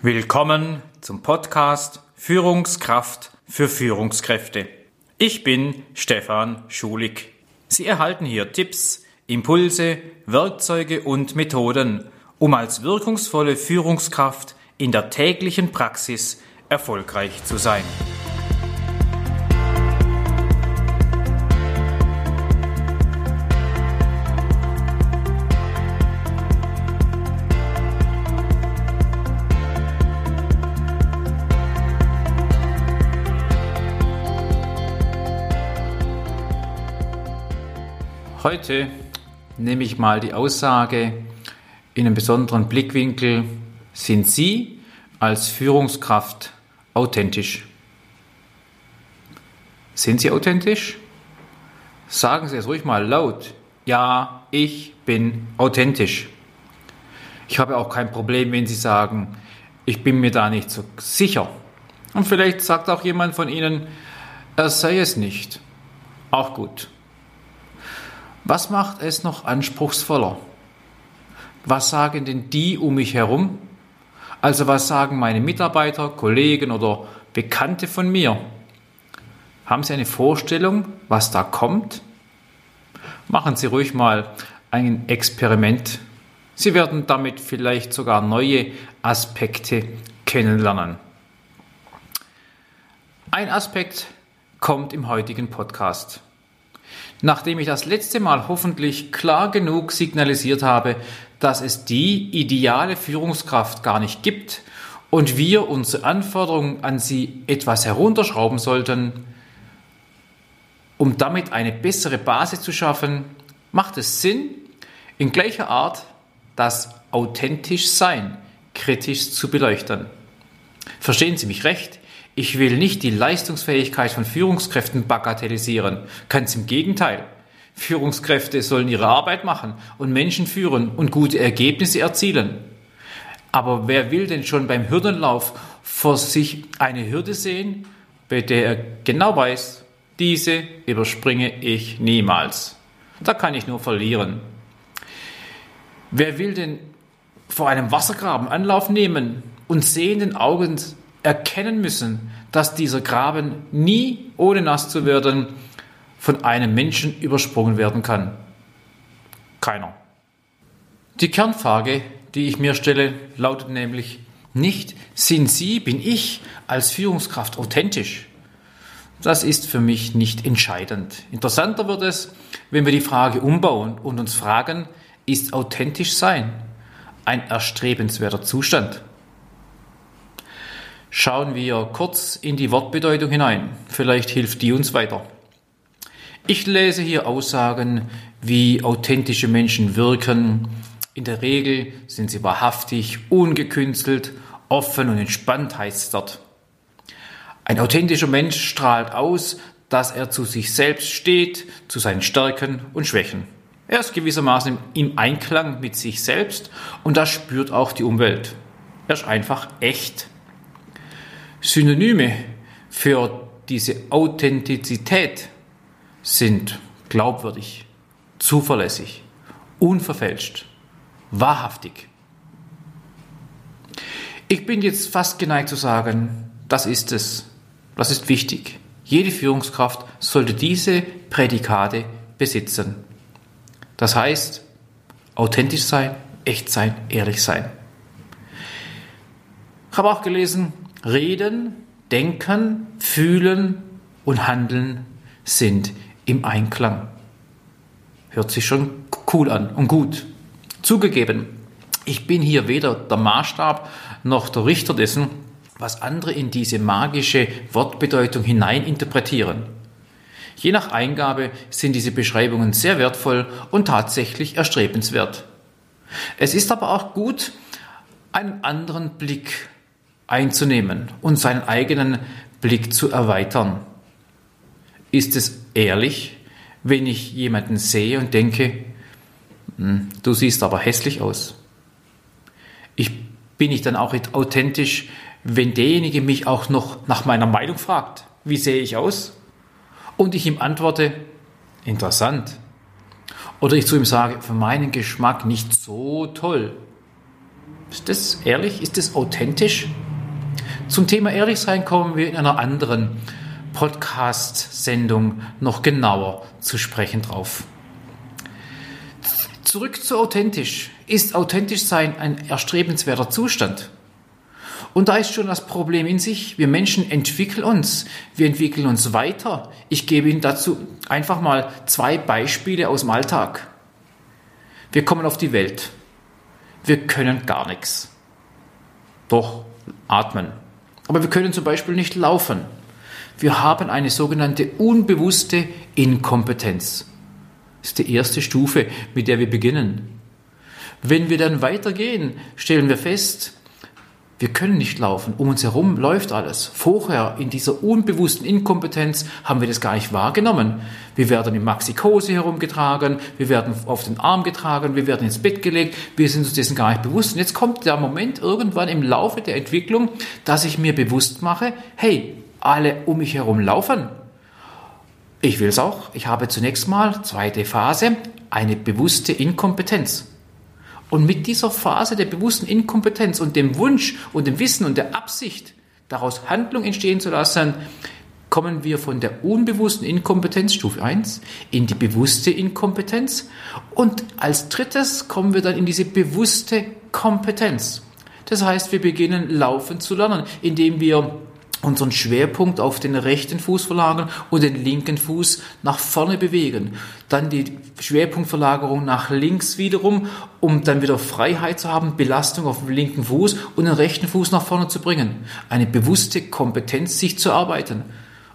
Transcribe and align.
Willkommen 0.00 0.80
zum 1.00 1.22
Podcast 1.22 2.02
Führungskraft 2.14 3.32
für 3.48 3.68
Führungskräfte. 3.68 4.68
Ich 5.18 5.42
bin 5.42 5.82
Stefan 5.92 6.62
Schulig. 6.68 7.32
Sie 7.66 7.84
erhalten 7.84 8.24
hier 8.24 8.52
Tipps, 8.52 9.02
Impulse, 9.26 9.98
Werkzeuge 10.24 11.00
und 11.00 11.34
Methoden, 11.34 12.04
um 12.38 12.54
als 12.54 12.84
wirkungsvolle 12.84 13.56
Führungskraft 13.56 14.54
in 14.76 14.92
der 14.92 15.10
täglichen 15.10 15.72
Praxis 15.72 16.40
erfolgreich 16.68 17.42
zu 17.42 17.56
sein. 17.56 17.82
Heute 38.50 38.88
nehme 39.58 39.84
ich 39.84 39.98
mal 39.98 40.20
die 40.20 40.32
Aussage 40.32 41.12
in 41.92 42.06
einem 42.06 42.14
besonderen 42.14 42.66
Blickwinkel, 42.66 43.44
sind 43.92 44.26
Sie 44.26 44.80
als 45.20 45.48
Führungskraft 45.48 46.54
authentisch? 46.94 47.66
Sind 49.94 50.22
Sie 50.22 50.30
authentisch? 50.30 50.96
Sagen 52.08 52.48
Sie 52.48 52.56
es 52.56 52.66
ruhig 52.66 52.86
mal 52.86 53.06
laut. 53.06 53.52
Ja, 53.84 54.46
ich 54.50 54.94
bin 55.04 55.46
authentisch. 55.58 56.30
Ich 57.48 57.58
habe 57.58 57.76
auch 57.76 57.90
kein 57.90 58.10
Problem, 58.10 58.50
wenn 58.52 58.66
Sie 58.66 58.76
sagen, 58.76 59.36
ich 59.84 60.02
bin 60.02 60.20
mir 60.20 60.30
da 60.30 60.48
nicht 60.48 60.70
so 60.70 60.84
sicher. 60.96 61.50
Und 62.14 62.26
vielleicht 62.26 62.62
sagt 62.62 62.88
auch 62.88 63.04
jemand 63.04 63.34
von 63.34 63.50
Ihnen, 63.50 63.88
er 64.56 64.70
sei 64.70 65.00
es 65.00 65.18
nicht. 65.18 65.60
Auch 66.30 66.54
gut. 66.54 66.88
Was 68.48 68.70
macht 68.70 69.02
es 69.02 69.24
noch 69.24 69.44
anspruchsvoller? 69.44 70.38
Was 71.66 71.90
sagen 71.90 72.24
denn 72.24 72.48
die 72.48 72.78
um 72.78 72.94
mich 72.94 73.12
herum? 73.12 73.58
Also 74.40 74.66
was 74.66 74.88
sagen 74.88 75.18
meine 75.18 75.42
Mitarbeiter, 75.42 76.08
Kollegen 76.08 76.70
oder 76.70 77.06
Bekannte 77.34 77.86
von 77.86 78.08
mir? 78.08 78.40
Haben 79.66 79.82
Sie 79.82 79.92
eine 79.92 80.06
Vorstellung, 80.06 80.86
was 81.08 81.30
da 81.30 81.42
kommt? 81.42 82.00
Machen 83.28 83.54
Sie 83.54 83.66
ruhig 83.66 83.92
mal 83.92 84.30
ein 84.70 85.06
Experiment. 85.10 85.98
Sie 86.54 86.72
werden 86.72 87.06
damit 87.06 87.40
vielleicht 87.40 87.92
sogar 87.92 88.22
neue 88.22 88.68
Aspekte 89.02 89.86
kennenlernen. 90.24 90.96
Ein 93.30 93.50
Aspekt 93.50 94.06
kommt 94.58 94.94
im 94.94 95.06
heutigen 95.06 95.50
Podcast. 95.50 96.22
Nachdem 97.20 97.58
ich 97.58 97.66
das 97.66 97.84
letzte 97.84 98.20
Mal 98.20 98.48
hoffentlich 98.48 99.12
klar 99.12 99.50
genug 99.50 99.92
signalisiert 99.92 100.62
habe, 100.62 100.96
dass 101.40 101.60
es 101.60 101.84
die 101.84 102.30
ideale 102.30 102.96
Führungskraft 102.96 103.82
gar 103.82 104.00
nicht 104.00 104.22
gibt 104.22 104.62
und 105.10 105.36
wir 105.36 105.68
unsere 105.68 106.04
Anforderungen 106.04 106.84
an 106.84 106.98
sie 106.98 107.42
etwas 107.46 107.86
herunterschrauben 107.86 108.58
sollten, 108.58 109.12
um 110.96 111.16
damit 111.16 111.52
eine 111.52 111.72
bessere 111.72 112.18
Basis 112.18 112.60
zu 112.60 112.72
schaffen, 112.72 113.24
macht 113.72 113.96
es 113.98 114.20
Sinn, 114.20 114.50
in 115.16 115.32
gleicher 115.32 115.68
Art 115.68 116.04
das 116.56 116.90
authentisch 117.10 117.88
Sein 117.88 118.36
kritisch 118.74 119.30
zu 119.32 119.50
beleuchten. 119.50 120.06
Verstehen 121.00 121.36
Sie 121.36 121.46
mich 121.46 121.64
recht, 121.64 121.97
ich 122.38 122.56
will 122.56 122.76
nicht 122.76 123.02
die 123.02 123.10
Leistungsfähigkeit 123.10 124.12
von 124.12 124.24
Führungskräften 124.24 125.08
bagatellisieren. 125.08 126.04
Ganz 126.28 126.54
im 126.54 126.66
Gegenteil. 126.66 127.24
Führungskräfte 127.74 128.62
sollen 128.62 128.86
ihre 128.86 129.08
Arbeit 129.08 129.44
machen 129.44 129.74
und 129.98 130.12
Menschen 130.12 130.46
führen 130.46 130.88
und 130.88 131.10
gute 131.10 131.40
Ergebnisse 131.40 131.98
erzielen. 131.98 132.58
Aber 133.50 133.88
wer 133.88 134.12
will 134.12 134.28
denn 134.28 134.44
schon 134.44 134.68
beim 134.68 134.88
Hürdenlauf 134.88 135.52
vor 135.82 136.16
sich 136.16 136.62
eine 136.78 137.10
Hürde 137.10 137.34
sehen, 137.34 137.86
bei 138.28 138.40
der 138.40 138.66
er 138.66 138.84
genau 139.02 139.34
weiß, 139.34 139.84
diese 140.20 140.62
überspringe 140.86 141.60
ich 141.60 141.98
niemals. 141.98 142.76
Da 143.18 143.34
kann 143.34 143.54
ich 143.54 143.66
nur 143.66 143.80
verlieren. 143.80 144.40
Wer 146.12 146.38
will 146.38 146.54
denn 146.54 146.78
vor 147.48 147.68
einem 147.68 147.90
Wassergraben 147.90 148.46
Anlauf 148.46 148.90
nehmen 148.90 149.42
und 149.66 149.84
sehenden 149.84 150.36
Augens 150.36 150.94
erkennen 151.28 151.82
müssen, 151.82 152.30
dass 152.52 152.74
dieser 152.74 153.02
Graben 153.02 153.66
nie, 153.70 154.30
ohne 154.38 154.62
nass 154.62 154.88
zu 154.88 155.04
werden, 155.04 155.48
von 156.18 156.42
einem 156.42 156.72
Menschen 156.72 157.20
übersprungen 157.20 157.76
werden 157.76 158.02
kann. 158.02 158.34
Keiner. 159.60 159.92
Die 161.20 161.30
Kernfrage, 161.30 162.00
die 162.34 162.48
ich 162.48 162.58
mir 162.58 162.72
stelle, 162.72 163.12
lautet 163.36 163.68
nämlich 163.68 164.20
nicht, 164.54 164.96
sind 165.14 165.50
Sie, 165.50 165.80
bin 165.80 166.00
ich 166.00 166.40
als 166.66 166.92
Führungskraft 166.92 167.58
authentisch? 167.58 168.26
Das 169.20 169.44
ist 169.44 169.66
für 169.66 169.80
mich 169.80 170.14
nicht 170.14 170.46
entscheidend. 170.46 171.24
Interessanter 171.30 171.86
wird 171.88 172.00
es, 172.00 172.32
wenn 172.70 172.86
wir 172.86 172.92
die 172.92 173.02
Frage 173.02 173.42
umbauen 173.42 173.98
und 173.98 174.18
uns 174.18 174.32
fragen, 174.32 174.88
ist 175.26 175.52
authentisch 175.52 176.14
sein 176.14 176.54
ein 177.26 177.46
erstrebenswerter 177.50 178.40
Zustand? 178.40 179.02
Schauen 181.10 181.54
wir 181.54 181.88
kurz 181.92 182.36
in 182.36 182.56
die 182.56 182.70
Wortbedeutung 182.70 183.30
hinein. 183.30 183.70
Vielleicht 183.88 184.28
hilft 184.30 184.60
die 184.60 184.72
uns 184.72 184.92
weiter. 184.92 185.26
Ich 186.46 186.66
lese 186.66 187.02
hier 187.02 187.26
Aussagen, 187.26 188.10
wie 188.42 188.82
authentische 188.84 189.48
Menschen 189.48 189.96
wirken. 189.96 190.68
In 191.14 191.24
der 191.24 191.42
Regel 191.42 191.92
sind 192.06 192.30
sie 192.30 192.42
wahrhaftig, 192.42 193.18
ungekünstelt, 193.30 194.32
offen 194.68 195.08
und 195.08 195.18
entspannt 195.18 195.78
heißt 195.78 195.96
es 195.98 196.10
dort. 196.10 196.40
Ein 197.64 197.80
authentischer 197.80 198.26
Mensch 198.26 198.62
strahlt 198.62 199.12
aus, 199.12 199.58
dass 199.88 200.10
er 200.10 200.30
zu 200.30 200.44
sich 200.44 200.72
selbst 200.72 201.10
steht, 201.10 201.66
zu 201.88 201.98
seinen 201.98 202.22
Stärken 202.22 202.82
und 202.92 203.06
Schwächen. 203.06 203.44
Er 203.88 204.00
ist 204.00 204.12
gewissermaßen 204.12 204.76
im 204.92 205.18
Einklang 205.18 205.80
mit 205.80 205.96
sich 205.96 206.22
selbst 206.22 206.70
und 207.04 207.16
das 207.16 207.30
spürt 207.30 207.72
auch 207.72 207.92
die 207.92 208.04
Umwelt. 208.04 208.54
Er 209.06 209.14
ist 209.14 209.26
einfach 209.26 209.68
echt. 209.80 210.28
Synonyme 211.60 212.44
für 212.88 213.48
diese 213.68 213.96
Authentizität 214.10 215.48
sind 216.22 216.78
glaubwürdig, 217.08 217.86
zuverlässig, 218.38 219.22
unverfälscht, 219.78 220.66
wahrhaftig. 221.30 222.08
Ich 224.48 224.64
bin 224.64 224.82
jetzt 224.82 225.08
fast 225.10 225.38
geneigt 225.38 225.68
zu 225.68 225.76
sagen, 225.76 226.50
das 226.68 226.86
ist 226.86 227.12
es, 227.12 227.46
das 227.96 228.10
ist 228.10 228.28
wichtig. 228.28 228.78
Jede 229.04 229.30
Führungskraft 229.30 230.06
sollte 230.20 230.54
diese 230.54 231.02
Prädikate 231.02 232.04
besitzen. 232.38 232.96
Das 233.96 234.14
heißt, 234.14 234.62
authentisch 235.34 235.82
sein, 235.82 236.14
echt 236.44 236.70
sein, 236.70 236.94
ehrlich 237.08 237.42
sein. 237.42 237.70
Ich 239.90 239.98
habe 239.98 240.10
auch 240.10 240.22
gelesen, 240.22 240.72
Reden, 241.04 241.74
Denken, 242.10 242.86
Fühlen 242.98 243.82
und 244.24 244.48
Handeln 244.48 245.06
sind 245.44 245.92
im 246.24 246.44
Einklang. 246.44 247.08
Hört 248.30 248.50
sich 248.50 248.66
schon 248.66 248.90
cool 249.32 249.50
an 249.50 249.70
und 249.70 249.88
gut. 249.88 250.26
Zugegeben, 250.82 251.46
ich 252.04 252.26
bin 252.26 252.42
hier 252.42 252.68
weder 252.68 252.94
der 252.94 253.16
Maßstab 253.16 253.88
noch 254.24 254.48
der 254.48 254.64
Richter 254.64 254.94
dessen, 254.94 255.28
was 255.78 256.02
andere 256.02 256.32
in 256.32 256.50
diese 256.50 256.78
magische 256.78 257.48
Wortbedeutung 257.72 258.42
hineininterpretieren. 258.42 259.64
Je 260.56 260.72
nach 260.72 260.90
Eingabe 260.90 261.50
sind 261.70 261.92
diese 261.92 262.10
Beschreibungen 262.10 262.72
sehr 262.72 262.98
wertvoll 262.98 263.46
und 263.70 263.86
tatsächlich 263.86 264.56
erstrebenswert. 264.56 265.44
Es 266.36 266.54
ist 266.54 266.72
aber 266.72 266.90
auch 266.90 267.14
gut, 267.14 267.52
einen 268.32 268.64
anderen 268.64 269.10
Blick 269.10 269.68
einzunehmen 270.28 271.08
und 271.20 271.36
seinen 271.36 271.62
eigenen 271.64 272.20
Blick 272.60 272.94
zu 272.94 273.10
erweitern. 273.10 273.80
Ist 275.10 275.34
es 275.34 275.64
ehrlich, 275.74 276.36
wenn 276.84 277.06
ich 277.06 277.32
jemanden 277.32 277.76
sehe 277.76 278.20
und 278.20 278.32
denke, 278.34 278.84
hm, 279.76 280.08
du 280.22 280.32
siehst 280.34 280.62
aber 280.62 280.78
hässlich 280.78 281.20
aus? 281.20 281.56
Ich 282.94 283.10
bin 283.56 283.72
ich 283.72 283.82
dann 283.82 283.96
auch 283.96 284.14
authentisch, 284.32 285.08
wenn 285.44 285.74
derjenige 285.74 286.20
mich 286.20 286.46
auch 286.46 286.68
noch 286.68 287.08
nach 287.08 287.24
meiner 287.24 287.46
Meinung 287.46 287.78
fragt, 287.78 288.24
wie 288.44 288.56
sehe 288.56 288.80
ich 288.80 288.96
aus? 288.96 289.36
Und 290.16 290.34
ich 290.34 290.46
ihm 290.46 290.60
antworte, 290.60 291.12
interessant. 291.84 292.58
Oder 293.60 293.76
ich 293.76 293.86
zu 293.86 293.96
ihm 293.96 294.04
sage, 294.04 294.40
für 294.40 294.52
meinen 294.52 294.92
Geschmack 294.92 295.46
nicht 295.46 295.74
so 295.74 296.26
toll. 296.26 296.76
Ist 297.90 298.08
das 298.08 298.40
ehrlich? 298.44 298.82
Ist 298.82 298.98
das 298.98 299.14
authentisch? 299.14 299.88
Zum 300.88 301.06
Thema 301.06 301.30
ehrlich 301.32 301.58
sein 301.58 301.84
kommen 301.84 302.16
wir 302.16 302.28
in 302.28 302.36
einer 302.36 302.58
anderen 302.58 303.16
Podcast-Sendung 303.72 305.42
noch 305.60 305.82
genauer 305.82 306.46
zu 306.60 306.78
sprechen 306.78 307.22
drauf. 307.22 307.64
Zurück 309.62 310.02
zu 310.02 310.18
authentisch. 310.18 310.90
Ist 311.06 311.34
authentisch 311.34 311.84
sein 311.84 312.18
ein 312.18 312.48
erstrebenswerter 312.48 313.30
Zustand? 313.30 313.90
Und 314.94 315.08
da 315.08 315.16
ist 315.16 315.32
schon 315.32 315.46
das 315.46 315.66
Problem 315.66 316.06
in 316.06 316.18
sich. 316.18 316.58
Wir 316.58 316.66
Menschen 316.66 317.10
entwickeln 317.10 317.64
uns. 317.64 318.06
Wir 318.34 318.46
entwickeln 318.46 318.86
uns 318.86 319.12
weiter. 319.12 319.70
Ich 319.88 320.06
gebe 320.06 320.28
Ihnen 320.28 320.40
dazu 320.40 320.78
einfach 321.08 321.40
mal 321.40 321.70
zwei 321.86 322.18
Beispiele 322.18 322.88
aus 322.88 323.02
dem 323.02 323.10
Alltag. 323.10 323.68
Wir 324.90 325.04
kommen 325.04 325.26
auf 325.26 325.36
die 325.36 325.52
Welt. 325.52 325.90
Wir 326.84 327.06
können 327.06 327.44
gar 327.44 327.68
nichts. 327.68 328.10
Doch, 329.28 329.66
atmen. 330.06 330.48
Aber 331.06 331.22
wir 331.22 331.30
können 331.30 331.52
zum 331.52 331.64
Beispiel 331.64 331.94
nicht 331.94 332.14
laufen. 332.14 332.60
Wir 333.38 333.62
haben 333.62 333.88
eine 333.88 334.10
sogenannte 334.10 334.70
unbewusste 334.78 335.64
Inkompetenz. 335.94 337.06
Das 337.82 337.90
ist 337.90 337.98
die 337.98 338.12
erste 338.12 338.42
Stufe, 338.42 338.86
mit 339.14 339.28
der 339.28 339.38
wir 339.38 339.48
beginnen. 339.48 340.20
Wenn 341.02 341.30
wir 341.30 341.38
dann 341.38 341.62
weitergehen, 341.62 342.34
stellen 342.56 342.88
wir 342.88 342.98
fest, 342.98 343.57
wir 344.38 344.48
können 344.48 344.78
nicht 344.78 345.00
laufen. 345.00 345.34
Um 345.36 345.48
uns 345.48 345.64
herum 345.64 345.96
läuft 345.96 346.30
alles. 346.30 346.70
Vorher 346.72 347.36
in 347.38 347.50
dieser 347.50 347.82
unbewussten 347.82 348.46
Inkompetenz 348.46 349.24
haben 349.42 349.60
wir 349.60 349.66
das 349.66 349.80
gar 349.80 349.94
nicht 349.94 350.12
wahrgenommen. 350.12 350.80
Wir 351.16 351.28
werden 351.28 351.56
in 351.56 351.64
Maxikose 351.64 352.32
herumgetragen, 352.32 353.18
wir 353.36 353.48
werden 353.48 353.74
auf 353.86 354.04
den 354.04 354.20
Arm 354.20 354.44
getragen, 354.44 354.94
wir 354.94 355.08
werden 355.08 355.24
ins 355.24 355.38
Bett 355.38 355.62
gelegt, 355.62 355.96
wir 356.16 356.28
sind 356.28 356.44
uns 356.44 356.54
dessen 356.54 356.76
gar 356.76 356.90
nicht 356.90 357.02
bewusst. 357.02 357.32
Und 357.32 357.38
jetzt 357.38 357.54
kommt 357.54 357.84
der 357.84 357.96
Moment 357.96 358.38
irgendwann 358.38 358.88
im 358.88 359.02
Laufe 359.02 359.40
der 359.40 359.56
Entwicklung, 359.56 360.10
dass 360.44 360.64
ich 360.64 360.78
mir 360.78 360.94
bewusst 360.94 361.42
mache, 361.42 361.72
hey, 361.96 362.34
alle 362.60 362.98
um 363.06 363.18
mich 363.18 363.34
herum 363.34 363.58
laufen. 363.58 364.08
Ich 365.40 365.58
will 365.58 365.68
es 365.68 365.80
auch. 365.80 366.14
Ich 366.14 366.28
habe 366.28 366.46
zunächst 366.46 366.86
mal, 366.86 367.22
zweite 367.24 367.64
Phase, 367.64 368.16
eine 368.50 368.76
bewusste 368.76 369.32
Inkompetenz. 369.32 370.26
Und 371.10 371.24
mit 371.24 371.46
dieser 371.46 371.70
Phase 371.70 372.16
der 372.16 372.26
bewussten 372.26 372.66
Inkompetenz 372.66 373.40
und 373.40 373.56
dem 373.56 373.76
Wunsch 373.76 374.16
und 374.32 374.46
dem 374.46 374.58
Wissen 374.58 374.84
und 374.84 374.98
der 374.98 375.14
Absicht, 375.14 375.74
daraus 376.08 376.48
Handlung 376.48 376.84
entstehen 376.84 377.20
zu 377.20 377.30
lassen, 377.30 377.74
kommen 378.50 378.84
wir 378.84 378.98
von 378.98 379.20
der 379.20 379.44
unbewussten 379.44 380.06
Inkompetenz 380.06 380.74
Stufe 380.74 381.02
1 381.02 381.40
in 381.70 381.86
die 381.86 381.94
bewusste 381.94 382.50
Inkompetenz 382.50 383.48
und 383.94 384.24
als 384.36 384.68
drittes 384.68 385.28
kommen 385.28 385.54
wir 385.54 385.60
dann 385.60 385.76
in 385.76 385.84
diese 385.84 386.04
bewusste 386.04 386.84
Kompetenz. 387.12 388.02
Das 388.46 388.64
heißt, 388.64 388.92
wir 388.92 389.00
beginnen 389.02 389.50
laufen 389.50 390.00
zu 390.00 390.14
lernen, 390.14 390.44
indem 390.62 391.00
wir 391.00 391.38
unseren 391.82 392.10
Schwerpunkt 392.10 392.80
auf 392.80 392.98
den 393.00 393.14
rechten 393.14 393.60
Fuß 393.60 393.84
verlagern 393.84 394.28
und 394.50 394.62
den 394.62 394.82
linken 394.82 395.16
Fuß 395.16 395.62
nach 395.82 395.98
vorne 395.98 396.36
bewegen. 396.36 396.94
Dann 397.28 397.50
die 397.50 397.78
Schwerpunktverlagerung 398.00 399.04
nach 399.04 399.30
links 399.30 399.78
wiederum, 399.78 400.26
um 400.60 400.82
dann 400.82 401.02
wieder 401.02 401.18
Freiheit 401.18 401.78
zu 401.78 401.88
haben, 401.88 402.16
Belastung 402.16 402.66
auf 402.66 402.80
dem 402.80 402.88
linken 402.88 403.24
Fuß 403.24 403.56
und 403.76 403.84
den 403.84 403.94
rechten 403.94 404.26
Fuß 404.26 404.50
nach 404.50 404.62
vorne 404.62 404.88
zu 404.88 405.00
bringen. 405.00 405.44
Eine 405.68 405.86
bewusste 405.86 406.42
Kompetenz, 406.42 407.18
sich 407.18 407.38
zu 407.38 407.52
arbeiten. 407.52 408.02